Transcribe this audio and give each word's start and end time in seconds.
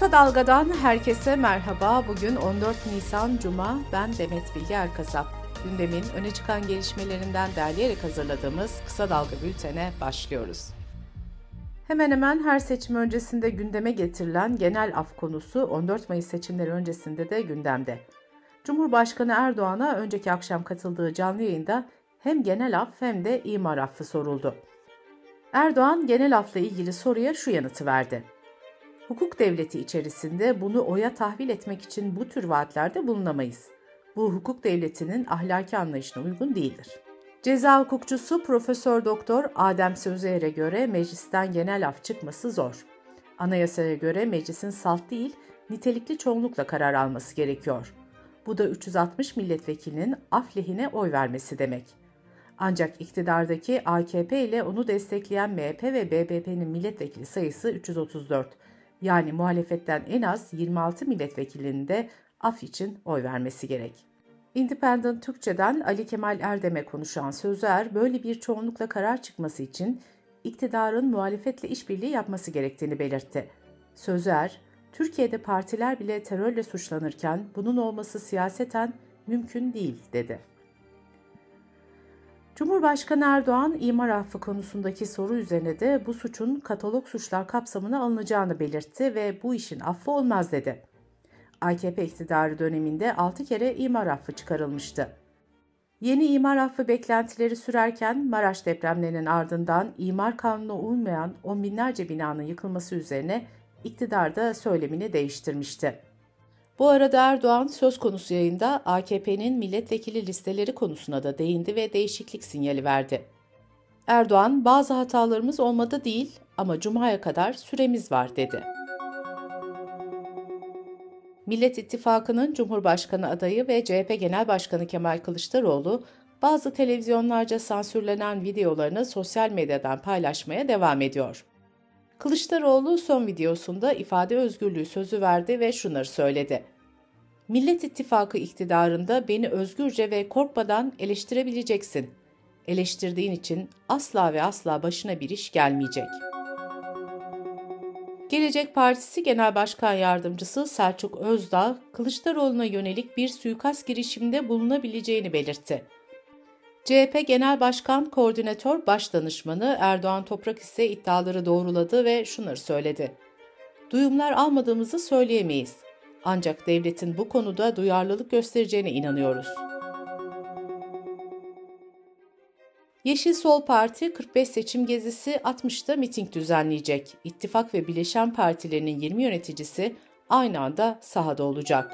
Kısa 0.00 0.12
Dalga'dan 0.12 0.68
herkese 0.82 1.36
merhaba. 1.36 2.04
Bugün 2.08 2.36
14 2.36 2.76
Nisan 2.86 3.36
Cuma. 3.42 3.78
Ben 3.92 4.12
Demet 4.18 4.56
Bilge 4.56 4.74
Erkasap. 4.74 5.26
Gündemin 5.64 6.04
öne 6.16 6.30
çıkan 6.30 6.66
gelişmelerinden 6.66 7.50
derleyerek 7.56 8.04
hazırladığımız 8.04 8.80
Kısa 8.86 9.10
Dalga 9.10 9.36
bültene 9.44 9.90
başlıyoruz. 10.00 10.68
Hemen 11.86 12.10
hemen 12.10 12.44
her 12.44 12.58
seçim 12.58 12.96
öncesinde 12.96 13.50
gündeme 13.50 13.90
getirilen 13.90 14.56
genel 14.56 14.92
af 14.96 15.16
konusu 15.16 15.62
14 15.62 16.08
Mayıs 16.08 16.26
seçimleri 16.26 16.70
öncesinde 16.70 17.30
de 17.30 17.42
gündemde. 17.42 17.98
Cumhurbaşkanı 18.64 19.34
Erdoğan'a 19.36 19.94
önceki 19.94 20.32
akşam 20.32 20.64
katıldığı 20.64 21.14
canlı 21.14 21.42
yayında 21.42 21.86
hem 22.18 22.42
genel 22.42 22.80
af 22.80 22.88
hem 23.00 23.24
de 23.24 23.42
imar 23.44 23.78
affı 23.78 24.04
soruldu. 24.04 24.54
Erdoğan 25.52 26.06
genel 26.06 26.38
afla 26.38 26.60
ilgili 26.60 26.92
soruya 26.92 27.34
şu 27.34 27.50
yanıtı 27.50 27.86
verdi. 27.86 28.39
Hukuk 29.10 29.38
devleti 29.38 29.80
içerisinde 29.80 30.60
bunu 30.60 30.86
oya 30.86 31.14
tahvil 31.14 31.48
etmek 31.48 31.82
için 31.82 32.16
bu 32.16 32.28
tür 32.28 32.44
vaatlerde 32.44 33.06
bulunamayız. 33.06 33.68
Bu 34.16 34.32
hukuk 34.32 34.64
devletinin 34.64 35.26
ahlaki 35.26 35.78
anlayışına 35.78 36.22
uygun 36.22 36.54
değildir. 36.54 36.88
Ceza 37.42 37.80
hukukçusu 37.80 38.42
Profesör 38.42 39.04
Doktor 39.04 39.44
Adem 39.54 39.96
Sözer'e 39.96 40.50
göre 40.50 40.86
meclisten 40.86 41.52
genel 41.52 41.88
af 41.88 42.04
çıkması 42.04 42.50
zor. 42.50 42.84
Anayasaya 43.38 43.94
göre 43.94 44.24
meclisin 44.24 44.70
salt 44.70 45.10
değil, 45.10 45.36
nitelikli 45.70 46.18
çoğunlukla 46.18 46.66
karar 46.66 46.94
alması 46.94 47.36
gerekiyor. 47.36 47.94
Bu 48.46 48.58
da 48.58 48.68
360 48.68 49.36
milletvekilinin 49.36 50.14
af 50.30 50.56
lehine 50.56 50.88
oy 50.88 51.12
vermesi 51.12 51.58
demek. 51.58 51.84
Ancak 52.58 53.00
iktidardaki 53.00 53.82
AKP 53.84 54.44
ile 54.44 54.62
onu 54.62 54.86
destekleyen 54.86 55.50
MHP 55.50 55.82
ve 55.82 56.10
BBP'nin 56.10 56.68
milletvekili 56.68 57.26
sayısı 57.26 57.70
334. 57.70 58.69
Yani 59.02 59.32
muhalefetten 59.32 60.02
en 60.08 60.22
az 60.22 60.52
26 60.52 61.04
milletvekilinin 61.04 61.88
de 61.88 62.08
af 62.40 62.62
için 62.62 62.98
oy 63.04 63.22
vermesi 63.22 63.68
gerek. 63.68 64.06
Independent 64.54 65.22
Türkçe'den 65.22 65.80
Ali 65.80 66.06
Kemal 66.06 66.38
Erdem'e 66.40 66.84
konuşan 66.84 67.30
Sözer, 67.30 67.94
böyle 67.94 68.22
bir 68.22 68.40
çoğunlukla 68.40 68.88
karar 68.88 69.22
çıkması 69.22 69.62
için 69.62 70.00
iktidarın 70.44 71.10
muhalefetle 71.10 71.68
işbirliği 71.68 72.10
yapması 72.10 72.50
gerektiğini 72.50 72.98
belirtti. 72.98 73.50
Sözer, 73.94 74.60
Türkiye'de 74.92 75.38
partiler 75.38 76.00
bile 76.00 76.22
terörle 76.22 76.62
suçlanırken 76.62 77.44
bunun 77.56 77.76
olması 77.76 78.20
siyaseten 78.20 78.92
mümkün 79.26 79.72
değil 79.72 80.02
dedi. 80.12 80.40
Cumhurbaşkanı 82.60 83.24
Erdoğan 83.24 83.76
imar 83.80 84.08
affı 84.08 84.40
konusundaki 84.40 85.06
soru 85.06 85.34
üzerine 85.34 85.80
de 85.80 86.02
bu 86.06 86.14
suçun 86.14 86.60
katalog 86.60 87.06
suçlar 87.06 87.46
kapsamına 87.46 88.02
alınacağını 88.02 88.60
belirtti 88.60 89.14
ve 89.14 89.38
bu 89.42 89.54
işin 89.54 89.80
affı 89.80 90.10
olmaz 90.10 90.52
dedi. 90.52 90.82
AKP 91.60 92.04
iktidarı 92.04 92.58
döneminde 92.58 93.16
6 93.16 93.44
kere 93.44 93.76
imar 93.76 94.06
affı 94.06 94.32
çıkarılmıştı. 94.32 95.08
Yeni 96.00 96.26
imar 96.26 96.56
affı 96.56 96.88
beklentileri 96.88 97.56
sürerken 97.56 98.28
Maraş 98.28 98.66
depremlerinin 98.66 99.26
ardından 99.26 99.88
imar 99.98 100.36
kanununa 100.36 100.78
uymayan 100.78 101.34
on 101.42 101.62
binlerce 101.62 102.08
binanın 102.08 102.42
yıkılması 102.42 102.94
üzerine 102.94 103.46
iktidar 103.84 104.36
da 104.36 104.54
söylemini 104.54 105.12
değiştirmişti. 105.12 106.09
Bu 106.80 106.88
arada 106.88 107.22
Erdoğan 107.22 107.66
söz 107.66 107.98
konusu 107.98 108.34
yayında 108.34 108.82
AKP'nin 108.84 109.58
milletvekili 109.58 110.26
listeleri 110.26 110.74
konusuna 110.74 111.22
da 111.22 111.38
değindi 111.38 111.76
ve 111.76 111.92
değişiklik 111.92 112.44
sinyali 112.44 112.84
verdi. 112.84 113.24
Erdoğan, 114.06 114.64
bazı 114.64 114.94
hatalarımız 114.94 115.60
olmadı 115.60 116.04
değil 116.04 116.38
ama 116.56 116.80
Cuma'ya 116.80 117.20
kadar 117.20 117.52
süremiz 117.52 118.12
var 118.12 118.36
dedi. 118.36 118.64
Millet 121.46 121.78
İttifakı'nın 121.78 122.54
Cumhurbaşkanı 122.54 123.28
adayı 123.28 123.68
ve 123.68 123.84
CHP 123.84 124.20
Genel 124.20 124.48
Başkanı 124.48 124.86
Kemal 124.86 125.18
Kılıçdaroğlu, 125.18 126.02
bazı 126.42 126.72
televizyonlarca 126.72 127.58
sansürlenen 127.58 128.42
videolarını 128.42 129.04
sosyal 129.04 129.50
medyadan 129.50 130.02
paylaşmaya 130.02 130.68
devam 130.68 131.00
ediyor. 131.00 131.44
Kılıçdaroğlu 132.20 132.98
son 132.98 133.26
videosunda 133.26 133.92
ifade 133.92 134.36
özgürlüğü 134.36 134.86
sözü 134.86 135.20
verdi 135.20 135.60
ve 135.60 135.72
şunları 135.72 136.04
söyledi. 136.04 136.64
Millet 137.48 137.84
İttifakı 137.84 138.38
iktidarında 138.38 139.28
beni 139.28 139.48
özgürce 139.48 140.10
ve 140.10 140.28
korkmadan 140.28 140.92
eleştirebileceksin. 140.98 142.10
Eleştirdiğin 142.66 143.32
için 143.32 143.70
asla 143.88 144.32
ve 144.32 144.42
asla 144.42 144.82
başına 144.82 145.20
bir 145.20 145.30
iş 145.30 145.52
gelmeyecek. 145.52 146.04
Gelecek 148.28 148.74
Partisi 148.74 149.22
Genel 149.22 149.54
Başkan 149.54 149.92
Yardımcısı 149.92 150.66
Selçuk 150.66 151.16
Özdağ, 151.16 151.78
Kılıçdaroğlu'na 151.92 152.64
yönelik 152.64 153.16
bir 153.16 153.28
suikast 153.28 153.86
girişiminde 153.86 154.48
bulunabileceğini 154.48 155.32
belirtti. 155.32 155.84
CHP 156.84 157.26
Genel 157.26 157.60
Başkan 157.60 158.10
Koordinatör 158.10 158.86
Başdanışmanı 158.86 159.76
Erdoğan 159.80 160.24
Toprak 160.24 160.58
ise 160.58 160.88
iddiaları 160.88 161.46
doğruladı 161.46 162.04
ve 162.04 162.24
şunları 162.24 162.56
söyledi. 162.56 163.12
Duyumlar 163.90 164.32
almadığımızı 164.32 164.98
söyleyemeyiz. 164.98 165.76
Ancak 166.24 166.66
devletin 166.66 167.18
bu 167.18 167.28
konuda 167.28 167.76
duyarlılık 167.76 168.30
göstereceğine 168.30 168.90
inanıyoruz. 168.90 169.46
Yeşil 173.04 173.34
Sol 173.34 173.64
Parti 173.64 174.12
45 174.12 174.48
seçim 174.48 174.86
gezisi 174.86 175.30
60'ta 175.30 175.96
miting 175.96 176.32
düzenleyecek. 176.32 177.16
İttifak 177.24 177.74
ve 177.74 177.86
bileşen 177.86 178.32
partilerinin 178.32 179.00
20 179.00 179.22
yöneticisi 179.22 179.96
aynı 180.28 180.60
anda 180.60 180.98
sahada 181.00 181.44
olacak. 181.44 181.92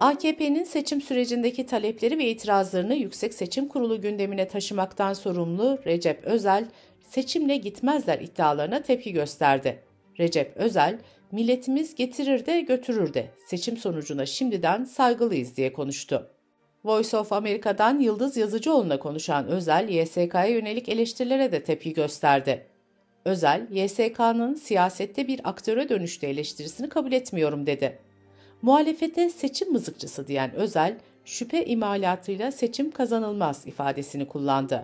AKP'nin 0.00 0.64
seçim 0.64 1.00
sürecindeki 1.00 1.66
talepleri 1.66 2.18
ve 2.18 2.30
itirazlarını 2.30 2.94
Yüksek 2.94 3.34
Seçim 3.34 3.68
Kurulu 3.68 4.00
gündemine 4.00 4.48
taşımaktan 4.48 5.12
sorumlu 5.12 5.78
Recep 5.86 6.24
Özel, 6.24 6.64
seçimle 7.08 7.56
gitmezler 7.56 8.20
iddialarına 8.20 8.82
tepki 8.82 9.12
gösterdi. 9.12 9.82
Recep 10.18 10.56
Özel, 10.56 10.98
milletimiz 11.32 11.94
getirir 11.94 12.46
de 12.46 12.60
götürür 12.60 13.14
de 13.14 13.26
seçim 13.46 13.76
sonucuna 13.76 14.26
şimdiden 14.26 14.84
saygılıyız 14.84 15.56
diye 15.56 15.72
konuştu. 15.72 16.30
Voice 16.84 17.16
of 17.16 17.32
America'dan 17.32 18.00
Yıldız 18.00 18.36
Yazıcıoğlu'na 18.36 18.98
konuşan 18.98 19.46
Özel, 19.46 19.88
YSK'ya 19.88 20.46
yönelik 20.46 20.88
eleştirilere 20.88 21.52
de 21.52 21.64
tepki 21.64 21.92
gösterdi. 21.92 22.66
Özel, 23.24 23.66
YSK'nın 23.70 24.54
siyasette 24.54 25.28
bir 25.28 25.40
aktöre 25.44 25.88
dönüştü 25.88 26.26
eleştirisini 26.26 26.88
kabul 26.88 27.12
etmiyorum 27.12 27.66
dedi. 27.66 28.07
Muhalefete 28.62 29.30
seçim 29.30 29.72
mızıkçısı 29.72 30.26
diyen 30.26 30.54
Özel, 30.54 30.98
şüphe 31.24 31.64
imalatıyla 31.64 32.52
seçim 32.52 32.90
kazanılmaz 32.90 33.66
ifadesini 33.66 34.28
kullandı. 34.28 34.82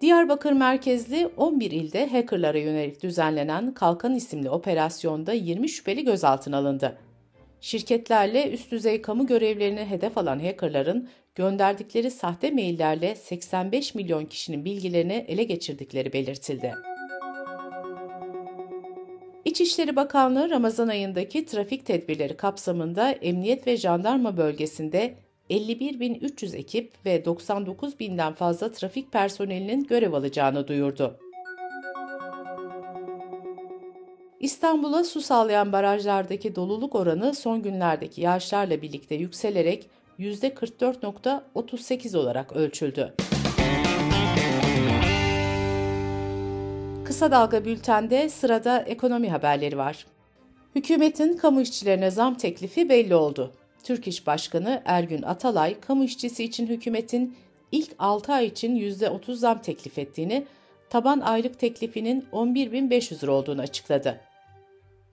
Diyarbakır 0.00 0.52
merkezli 0.52 1.26
11 1.36 1.70
ilde 1.70 2.06
hackerlara 2.06 2.58
yönelik 2.58 3.02
düzenlenen 3.02 3.74
Kalkan 3.74 4.14
isimli 4.14 4.50
operasyonda 4.50 5.32
20 5.32 5.68
şüpheli 5.68 6.04
gözaltına 6.04 6.56
alındı. 6.56 6.98
Şirketlerle 7.60 8.50
üst 8.50 8.70
düzey 8.72 9.02
kamu 9.02 9.26
görevlerini 9.26 9.84
hedef 9.84 10.18
alan 10.18 10.38
hackerların 10.38 11.08
gönderdikleri 11.34 12.10
sahte 12.10 12.50
maillerle 12.50 13.14
85 13.14 13.94
milyon 13.94 14.24
kişinin 14.24 14.64
bilgilerini 14.64 15.24
ele 15.28 15.44
geçirdikleri 15.44 16.12
belirtildi. 16.12 16.74
İçişleri 19.48 19.96
Bakanlığı 19.96 20.50
Ramazan 20.50 20.88
ayındaki 20.88 21.46
trafik 21.46 21.86
tedbirleri 21.86 22.36
kapsamında 22.36 23.10
emniyet 23.10 23.66
ve 23.66 23.76
jandarma 23.76 24.36
bölgesinde 24.36 25.14
51.300 25.50 26.56
ekip 26.56 26.92
ve 27.06 27.20
99.000'den 27.20 28.32
fazla 28.32 28.72
trafik 28.72 29.12
personelinin 29.12 29.84
görev 29.84 30.12
alacağını 30.12 30.68
duyurdu. 30.68 31.16
İstanbul'a 34.40 35.04
su 35.04 35.20
sağlayan 35.20 35.72
barajlardaki 35.72 36.54
doluluk 36.54 36.94
oranı 36.94 37.34
son 37.34 37.62
günlerdeki 37.62 38.20
yağışlarla 38.20 38.82
birlikte 38.82 39.14
yükselerek 39.14 39.90
%44.38 40.18 42.16
olarak 42.16 42.56
ölçüldü. 42.56 43.14
Kısa 47.18 47.30
Dalga 47.30 47.64
Bülten'de 47.64 48.28
sırada 48.28 48.80
ekonomi 48.80 49.30
haberleri 49.30 49.78
var. 49.78 50.06
Hükümetin 50.74 51.36
kamu 51.36 51.60
işçilerine 51.60 52.10
zam 52.10 52.34
teklifi 52.34 52.88
belli 52.88 53.14
oldu. 53.14 53.52
Türk 53.84 54.08
İş 54.08 54.26
Başkanı 54.26 54.82
Ergün 54.84 55.22
Atalay, 55.22 55.80
kamu 55.80 56.04
işçisi 56.04 56.44
için 56.44 56.66
hükümetin 56.66 57.36
ilk 57.72 57.90
6 57.98 58.32
ay 58.32 58.46
için 58.46 58.76
%30 58.76 59.34
zam 59.34 59.62
teklif 59.62 59.98
ettiğini, 59.98 60.46
taban 60.90 61.20
aylık 61.20 61.58
teklifinin 61.58 62.24
11.500 62.32 63.22
lira 63.22 63.32
olduğunu 63.32 63.60
açıkladı. 63.60 64.20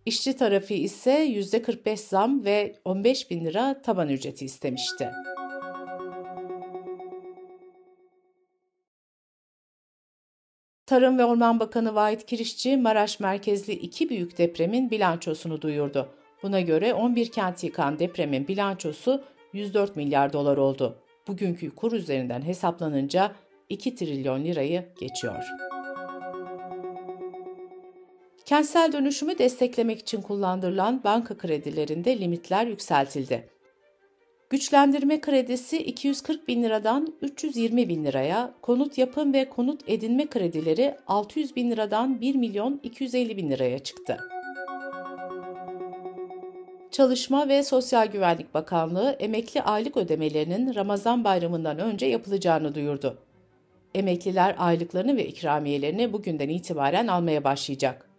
İşçi 0.06 0.38
tarafı 0.38 0.74
ise 0.74 1.28
%45 1.28 1.98
zam 1.98 2.46
ve 2.46 2.76
15 2.86 3.32
bin 3.32 3.46
lira 3.46 3.82
taban 3.82 4.10
ücreti 4.10 4.46
istemişti. 4.46 5.10
Tarım 10.86 11.18
ve 11.18 11.26
Orman 11.26 11.60
Bakanı 11.60 11.96
Vahit 11.96 12.26
Kirişçi, 12.26 12.78
Maraş 12.78 13.20
merkezli 13.20 13.74
iki 13.74 14.10
büyük 14.10 14.38
depremin 14.38 14.90
bilançosunu 14.90 15.62
duyurdu. 15.62 16.10
Buna 16.44 16.62
göre 16.62 16.94
11 16.94 17.32
kent 17.32 17.64
yıkan 17.64 18.00
depremin 18.00 18.48
bilançosu 18.48 19.24
104 19.54 19.96
milyar 19.96 20.34
dolar 20.34 20.58
oldu. 20.58 20.96
Bugünkü 21.28 21.76
kur 21.76 21.92
üzerinden 21.92 22.42
hesaplanınca 22.42 23.32
2 23.70 23.96
trilyon 23.96 24.46
lirayı 24.46 24.86
geçiyor. 25.00 25.46
Kentsel 28.46 28.92
dönüşümü 28.92 29.38
desteklemek 29.38 30.00
için 30.00 30.22
kullandırılan 30.22 31.04
banka 31.04 31.38
kredilerinde 31.38 32.20
limitler 32.20 32.68
yükseltildi. 32.68 33.55
Güçlendirme 34.50 35.22
kredisi 35.22 35.78
240 35.78 36.48
bin 36.48 36.64
liradan 36.64 37.14
320 37.22 37.90
bin 37.90 38.06
liraya, 38.06 38.54
konut 38.62 38.98
yapım 38.98 39.34
ve 39.34 39.50
konut 39.50 39.82
edinme 39.88 40.26
kredileri 40.26 40.96
600 41.08 41.56
bin 41.56 41.72
liradan 41.72 42.22
1 42.22 42.36
milyon 42.36 42.80
250 42.84 43.38
bin 43.38 43.50
liraya 43.50 43.80
çıktı. 43.80 44.18
Çalışma 46.92 47.48
ve 47.50 47.64
Sosyal 47.64 48.08
Güvenlik 48.08 48.54
Bakanlığı 48.54 49.16
emekli 49.20 49.62
aylık 49.62 49.98
ödemelerinin 49.98 50.76
Ramazan 50.76 51.24
bayramından 51.24 51.80
önce 51.80 52.06
yapılacağını 52.06 52.76
duyurdu. 52.76 53.18
Emekliler 53.96 54.56
aylıklarını 54.58 55.18
ve 55.18 55.28
ikramiyelerini 55.28 56.14
bugünden 56.14 56.50
itibaren 56.50 57.08
almaya 57.08 57.44
başlayacak. 57.44 58.10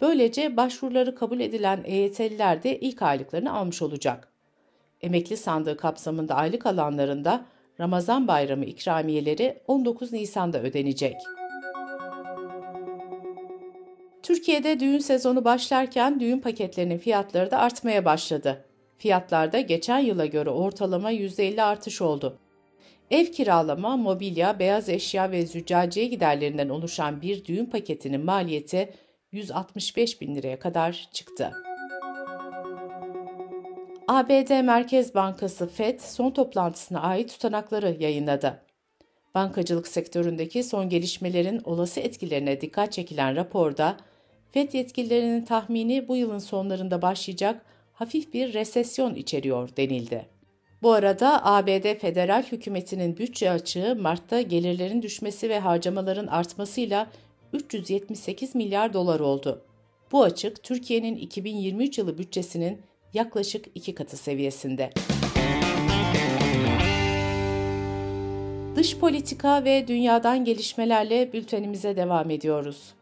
Böylece 0.00 0.56
başvuruları 0.56 1.14
kabul 1.14 1.40
edilen 1.40 1.80
EYT'liler 1.84 2.62
de 2.62 2.80
ilk 2.80 3.02
aylıklarını 3.02 3.52
almış 3.52 3.82
olacak. 3.82 4.35
Emekli 5.06 5.36
sandığı 5.36 5.76
kapsamında 5.76 6.34
aylık 6.34 6.66
alanlarında 6.66 7.44
Ramazan 7.80 8.28
bayramı 8.28 8.64
ikramiyeleri 8.64 9.58
19 9.66 10.12
Nisan'da 10.12 10.62
ödenecek. 10.62 11.16
Türkiye'de 14.22 14.80
düğün 14.80 14.98
sezonu 14.98 15.44
başlarken 15.44 16.20
düğün 16.20 16.38
paketlerinin 16.38 16.98
fiyatları 16.98 17.50
da 17.50 17.58
artmaya 17.58 18.04
başladı. 18.04 18.64
Fiyatlarda 18.98 19.60
geçen 19.60 19.98
yıla 19.98 20.26
göre 20.26 20.50
ortalama 20.50 21.12
%50 21.12 21.62
artış 21.62 22.02
oldu. 22.02 22.38
Ev 23.10 23.26
kiralama, 23.26 23.96
mobilya, 23.96 24.58
beyaz 24.58 24.88
eşya 24.88 25.30
ve 25.30 25.46
züccaciye 25.46 26.06
giderlerinden 26.06 26.68
oluşan 26.68 27.22
bir 27.22 27.44
düğün 27.44 27.66
paketinin 27.66 28.24
maliyeti 28.24 28.94
165 29.32 30.20
bin 30.20 30.34
liraya 30.34 30.58
kadar 30.58 31.08
çıktı. 31.12 31.52
ABD 34.08 34.62
Merkez 34.62 35.14
Bankası 35.14 35.66
FED 35.66 36.00
son 36.00 36.30
toplantısına 36.30 37.00
ait 37.00 37.28
tutanakları 37.28 37.96
yayınladı. 38.00 38.62
Bankacılık 39.34 39.88
sektöründeki 39.88 40.64
son 40.64 40.88
gelişmelerin 40.88 41.60
olası 41.64 42.00
etkilerine 42.00 42.60
dikkat 42.60 42.92
çekilen 42.92 43.36
raporda, 43.36 43.96
FED 44.52 44.72
yetkililerinin 44.72 45.44
tahmini 45.44 46.08
bu 46.08 46.16
yılın 46.16 46.38
sonlarında 46.38 47.02
başlayacak 47.02 47.66
hafif 47.92 48.34
bir 48.34 48.54
resesyon 48.54 49.14
içeriyor 49.14 49.76
denildi. 49.76 50.26
Bu 50.82 50.92
arada 50.92 51.44
ABD 51.44 51.98
federal 51.98 52.42
hükümetinin 52.42 53.16
bütçe 53.16 53.50
açığı 53.50 53.96
Mart'ta 54.00 54.40
gelirlerin 54.40 55.02
düşmesi 55.02 55.48
ve 55.48 55.58
harcamaların 55.58 56.26
artmasıyla 56.26 57.06
378 57.52 58.54
milyar 58.54 58.92
dolar 58.92 59.20
oldu. 59.20 59.64
Bu 60.12 60.22
açık 60.22 60.62
Türkiye'nin 60.62 61.16
2023 61.16 61.98
yılı 61.98 62.18
bütçesinin 62.18 62.80
yaklaşık 63.16 63.64
iki 63.74 63.94
katı 63.94 64.16
seviyesinde. 64.16 64.90
Dış 68.76 68.98
politika 68.98 69.64
ve 69.64 69.88
dünyadan 69.88 70.44
gelişmelerle 70.44 71.32
bültenimize 71.32 71.96
devam 71.96 72.30
ediyoruz. 72.30 72.94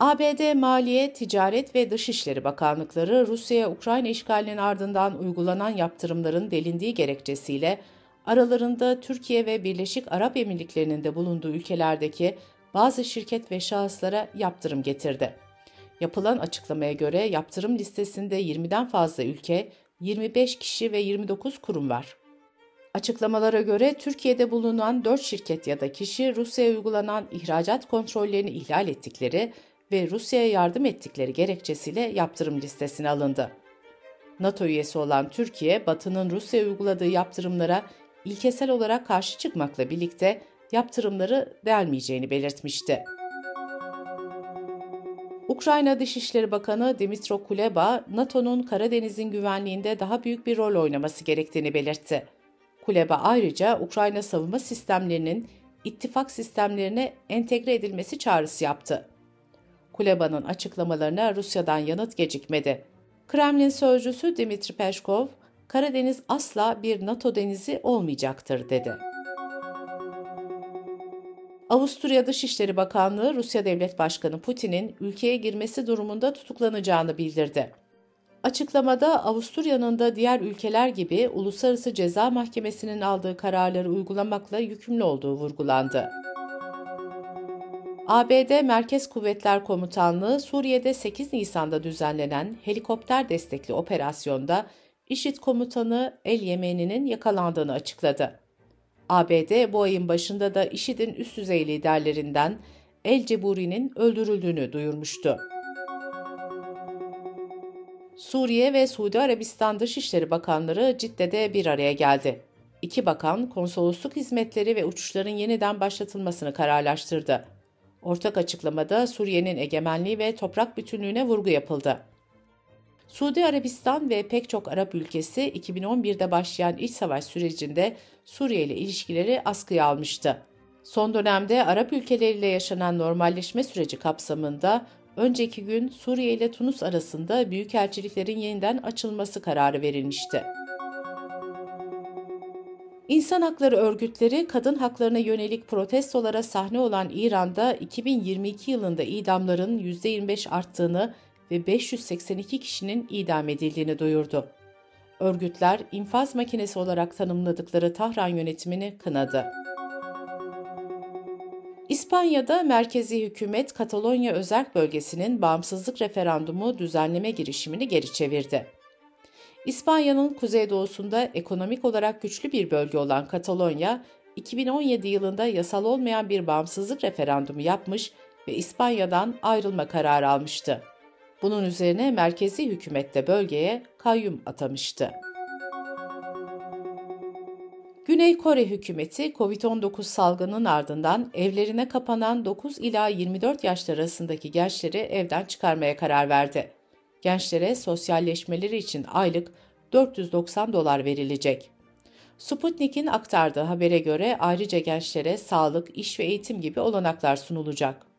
ABD 0.00 0.54
Maliye, 0.54 1.12
Ticaret 1.12 1.74
ve 1.74 1.90
Dışişleri 1.90 2.44
Bakanlıkları 2.44 3.26
Rusya'ya 3.26 3.70
Ukrayna 3.70 4.08
işgalinin 4.08 4.56
ardından 4.56 5.18
uygulanan 5.18 5.70
yaptırımların 5.70 6.50
delindiği 6.50 6.94
gerekçesiyle 6.94 7.78
aralarında 8.26 9.00
Türkiye 9.00 9.46
ve 9.46 9.64
Birleşik 9.64 10.12
Arap 10.12 10.36
Emirlikleri'nin 10.36 11.04
de 11.04 11.14
bulunduğu 11.14 11.50
ülkelerdeki 11.50 12.36
bazı 12.74 13.04
şirket 13.04 13.52
ve 13.52 13.60
şahıslara 13.60 14.28
yaptırım 14.34 14.82
getirdi. 14.82 15.45
Yapılan 16.00 16.38
açıklamaya 16.38 16.92
göre 16.92 17.18
yaptırım 17.18 17.78
listesinde 17.78 18.42
20'den 18.42 18.88
fazla 18.88 19.24
ülke, 19.24 19.72
25 20.00 20.58
kişi 20.58 20.92
ve 20.92 20.98
29 20.98 21.58
kurum 21.58 21.90
var. 21.90 22.16
Açıklamalara 22.94 23.60
göre 23.60 23.94
Türkiye'de 23.98 24.50
bulunan 24.50 25.04
4 25.04 25.20
şirket 25.20 25.66
ya 25.66 25.80
da 25.80 25.92
kişi 25.92 26.36
Rusya'ya 26.36 26.70
uygulanan 26.70 27.24
ihracat 27.32 27.88
kontrollerini 27.88 28.50
ihlal 28.50 28.88
ettikleri 28.88 29.52
ve 29.92 30.10
Rusya'ya 30.10 30.48
yardım 30.48 30.86
ettikleri 30.86 31.32
gerekçesiyle 31.32 32.00
yaptırım 32.00 32.60
listesine 32.60 33.10
alındı. 33.10 33.52
NATO 34.40 34.64
üyesi 34.64 34.98
olan 34.98 35.30
Türkiye, 35.30 35.86
Batı'nın 35.86 36.30
Rusya'ya 36.30 36.66
uyguladığı 36.66 37.08
yaptırımlara 37.08 37.82
ilkesel 38.24 38.70
olarak 38.70 39.06
karşı 39.06 39.38
çıkmakla 39.38 39.90
birlikte 39.90 40.42
yaptırımları 40.72 41.52
delmeyeceğini 41.64 42.30
belirtmişti. 42.30 43.04
Ukrayna 45.56 46.00
Dışişleri 46.00 46.50
Bakanı 46.50 46.98
Dimitro 46.98 47.44
Kuleba, 47.44 48.04
NATO'nun 48.14 48.62
Karadeniz'in 48.62 49.30
güvenliğinde 49.30 49.98
daha 49.98 50.24
büyük 50.24 50.46
bir 50.46 50.56
rol 50.56 50.82
oynaması 50.82 51.24
gerektiğini 51.24 51.74
belirtti. 51.74 52.26
Kuleba 52.84 53.14
ayrıca 53.14 53.80
Ukrayna 53.80 54.22
savunma 54.22 54.58
sistemlerinin 54.58 55.48
ittifak 55.84 56.30
sistemlerine 56.30 57.12
entegre 57.28 57.74
edilmesi 57.74 58.18
çağrısı 58.18 58.64
yaptı. 58.64 59.08
Kuleba'nın 59.92 60.42
açıklamalarına 60.42 61.34
Rusya'dan 61.34 61.78
yanıt 61.78 62.16
gecikmedi. 62.16 62.84
Kremlin 63.28 63.68
sözcüsü 63.68 64.36
Dimitri 64.36 64.74
Peskov, 64.74 65.26
Karadeniz 65.68 66.22
asla 66.28 66.82
bir 66.82 67.06
NATO 67.06 67.34
denizi 67.34 67.80
olmayacaktır 67.82 68.68
dedi. 68.68 68.92
Avusturya 71.70 72.26
Dışişleri 72.26 72.76
Bakanlığı 72.76 73.34
Rusya 73.34 73.64
Devlet 73.64 73.98
Başkanı 73.98 74.40
Putin'in 74.40 74.96
ülkeye 75.00 75.36
girmesi 75.36 75.86
durumunda 75.86 76.32
tutuklanacağını 76.32 77.18
bildirdi. 77.18 77.72
Açıklamada 78.42 79.24
Avusturya'nın 79.24 79.98
da 79.98 80.16
diğer 80.16 80.40
ülkeler 80.40 80.88
gibi 80.88 81.28
Uluslararası 81.28 81.94
Ceza 81.94 82.30
Mahkemesi'nin 82.30 83.00
aldığı 83.00 83.36
kararları 83.36 83.90
uygulamakla 83.90 84.58
yükümlü 84.58 85.02
olduğu 85.02 85.34
vurgulandı. 85.34 86.10
ABD 88.06 88.62
Merkez 88.62 89.08
Kuvvetler 89.08 89.64
Komutanlığı 89.64 90.40
Suriye'de 90.40 90.94
8 90.94 91.32
Nisan'da 91.32 91.82
düzenlenen 91.82 92.56
helikopter 92.62 93.28
destekli 93.28 93.74
operasyonda 93.74 94.66
IŞİD 95.08 95.36
komutanı 95.36 96.18
El 96.24 96.40
Yemeni'nin 96.40 97.06
yakalandığını 97.06 97.72
açıkladı. 97.72 98.45
ABD 99.08 99.72
bu 99.72 99.82
ayın 99.82 100.08
başında 100.08 100.54
da 100.54 100.64
IŞİD'in 100.64 101.14
üst 101.14 101.36
düzey 101.36 101.66
liderlerinden 101.66 102.58
El 103.04 103.26
Ceburi'nin 103.26 103.92
öldürüldüğünü 103.96 104.72
duyurmuştu. 104.72 105.38
Suriye 108.16 108.72
ve 108.72 108.86
Suudi 108.86 109.20
Arabistan 109.20 109.80
Dışişleri 109.80 110.30
Bakanları 110.30 110.98
Cidde'de 110.98 111.54
bir 111.54 111.66
araya 111.66 111.92
geldi. 111.92 112.42
İki 112.82 113.06
bakan 113.06 113.48
konsolosluk 113.48 114.16
hizmetleri 114.16 114.76
ve 114.76 114.84
uçuşların 114.84 115.30
yeniden 115.30 115.80
başlatılmasını 115.80 116.52
kararlaştırdı. 116.52 117.48
Ortak 118.02 118.36
açıklamada 118.36 119.06
Suriye'nin 119.06 119.56
egemenliği 119.56 120.18
ve 120.18 120.34
toprak 120.34 120.76
bütünlüğüne 120.76 121.26
vurgu 121.26 121.50
yapıldı. 121.50 122.06
Suudi 123.16 123.44
Arabistan 123.44 124.10
ve 124.10 124.28
pek 124.28 124.48
çok 124.48 124.68
Arap 124.68 124.94
ülkesi 124.94 125.40
2011'de 125.40 126.30
başlayan 126.30 126.76
iç 126.78 126.90
savaş 126.90 127.24
sürecinde 127.24 127.96
Suriye 128.24 128.62
ile 128.62 128.76
ilişkileri 128.76 129.42
askıya 129.44 129.84
almıştı. 129.84 130.42
Son 130.84 131.14
dönemde 131.14 131.64
Arap 131.64 131.92
ülkeleriyle 131.92 132.46
yaşanan 132.46 132.98
normalleşme 132.98 133.64
süreci 133.64 133.96
kapsamında 133.96 134.86
önceki 135.16 135.64
gün 135.64 135.88
Suriye 135.88 136.32
ile 136.32 136.50
Tunus 136.50 136.82
arasında 136.82 137.50
büyükelçiliklerin 137.50 138.38
yeniden 138.38 138.76
açılması 138.76 139.42
kararı 139.42 139.82
verilmişti. 139.82 140.42
İnsan 143.08 143.42
hakları 143.42 143.76
örgütleri 143.76 144.46
kadın 144.46 144.74
haklarına 144.74 145.18
yönelik 145.18 145.68
protestolara 145.68 146.42
sahne 146.42 146.80
olan 146.80 147.08
İran'da 147.14 147.72
2022 147.72 148.70
yılında 148.70 149.02
idamların 149.02 149.78
%25 149.78 150.48
arttığını 150.48 151.14
ve 151.50 151.66
582 151.66 152.60
kişinin 152.60 153.06
idam 153.10 153.48
edildiğini 153.48 153.98
duyurdu. 153.98 154.46
Örgütler 155.20 155.80
infaz 155.92 156.34
makinesi 156.34 156.78
olarak 156.78 157.16
tanımladıkları 157.16 157.94
Tahran 157.94 158.28
yönetimini 158.28 158.94
kınadı. 158.98 159.46
İspanya'da 161.88 162.62
merkezi 162.62 163.22
hükümet 163.26 163.72
Katalonya 163.72 164.32
özerk 164.32 164.74
bölgesinin 164.74 165.42
bağımsızlık 165.42 166.02
referandumu 166.02 166.78
düzenleme 166.78 167.30
girişimini 167.30 167.88
geri 167.88 168.12
çevirdi. 168.12 168.66
İspanya'nın 169.66 170.34
kuzeydoğusunda 170.34 171.30
ekonomik 171.34 171.84
olarak 171.84 172.22
güçlü 172.22 172.52
bir 172.52 172.70
bölge 172.70 172.98
olan 172.98 173.28
Katalonya, 173.28 174.04
2017 174.36 175.08
yılında 175.08 175.46
yasal 175.46 175.84
olmayan 175.84 176.28
bir 176.28 176.46
bağımsızlık 176.46 177.04
referandumu 177.04 177.60
yapmış 177.60 178.12
ve 178.48 178.54
İspanya'dan 178.54 179.34
ayrılma 179.42 179.88
kararı 179.88 180.28
almıştı. 180.28 180.82
Bunun 181.46 181.64
üzerine 181.64 182.10
merkezi 182.10 182.66
hükümette 182.66 183.26
bölgeye 183.26 183.82
kayyum 183.98 184.42
atamıştı. 184.46 185.10
Güney 188.04 188.38
Kore 188.38 188.66
hükümeti 188.66 189.32
COVID-19 189.32 190.02
salgının 190.02 190.64
ardından 190.64 191.30
evlerine 191.34 191.88
kapanan 191.88 192.44
9 192.44 192.78
ila 192.78 193.08
24 193.08 193.64
yaş 193.64 193.90
arasındaki 193.90 194.50
gençleri 194.50 194.98
evden 194.98 195.44
çıkarmaya 195.44 195.96
karar 195.96 196.28
verdi. 196.28 196.72
Gençlere 197.22 197.74
sosyalleşmeleri 197.74 198.76
için 198.76 199.06
aylık 199.12 199.52
490 199.92 200.72
dolar 200.72 201.04
verilecek. 201.04 201.70
Sputnik'in 202.38 203.06
aktardığı 203.06 203.60
habere 203.60 203.98
göre 203.98 204.36
ayrıca 204.40 204.78
gençlere 204.78 205.36
sağlık, 205.36 205.98
iş 205.98 206.20
ve 206.20 206.24
eğitim 206.24 206.60
gibi 206.60 206.80
olanaklar 206.80 207.36
sunulacak. 207.36 208.15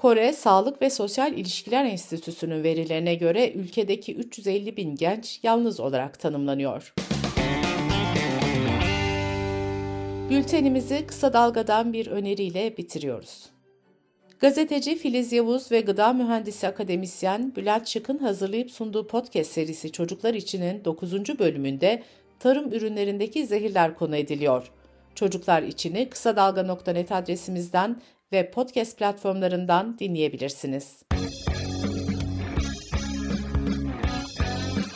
Kore 0.00 0.32
Sağlık 0.32 0.82
ve 0.82 0.90
Sosyal 0.90 1.32
İlişkiler 1.32 1.84
Enstitüsü'nün 1.84 2.62
verilerine 2.62 3.14
göre 3.14 3.52
ülkedeki 3.52 4.14
350 4.14 4.76
bin 4.76 4.96
genç 4.96 5.40
yalnız 5.42 5.80
olarak 5.80 6.20
tanımlanıyor. 6.20 6.94
Bültenimizi 10.30 11.06
kısa 11.06 11.32
dalgadan 11.32 11.92
bir 11.92 12.06
öneriyle 12.06 12.76
bitiriyoruz. 12.76 13.46
Gazeteci 14.38 14.96
Filiz 14.96 15.32
Yavuz 15.32 15.72
ve 15.72 15.80
gıda 15.80 16.12
mühendisi 16.12 16.68
akademisyen 16.68 17.56
Bülent 17.56 17.86
Çık'ın 17.86 18.18
hazırlayıp 18.18 18.70
sunduğu 18.70 19.06
podcast 19.06 19.50
serisi 19.50 19.92
Çocuklar 19.92 20.34
İçin'in 20.34 20.84
9. 20.84 21.38
bölümünde 21.38 22.02
tarım 22.38 22.72
ürünlerindeki 22.72 23.46
zehirler 23.46 23.94
konu 23.94 24.16
ediliyor. 24.16 24.70
Çocuklar 25.14 25.62
İçin'i 25.62 26.08
kısa 26.10 26.36
dalga.net 26.36 27.12
adresimizden 27.12 27.96
ve 28.32 28.50
podcast 28.50 28.98
platformlarından 28.98 29.98
dinleyebilirsiniz. 29.98 31.02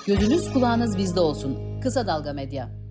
Gözünüz 0.06 0.52
kulağınız 0.52 0.98
bizde 0.98 1.20
olsun. 1.20 1.80
Kısa 1.80 2.06
Dalga 2.06 2.32
Medya. 2.32 2.83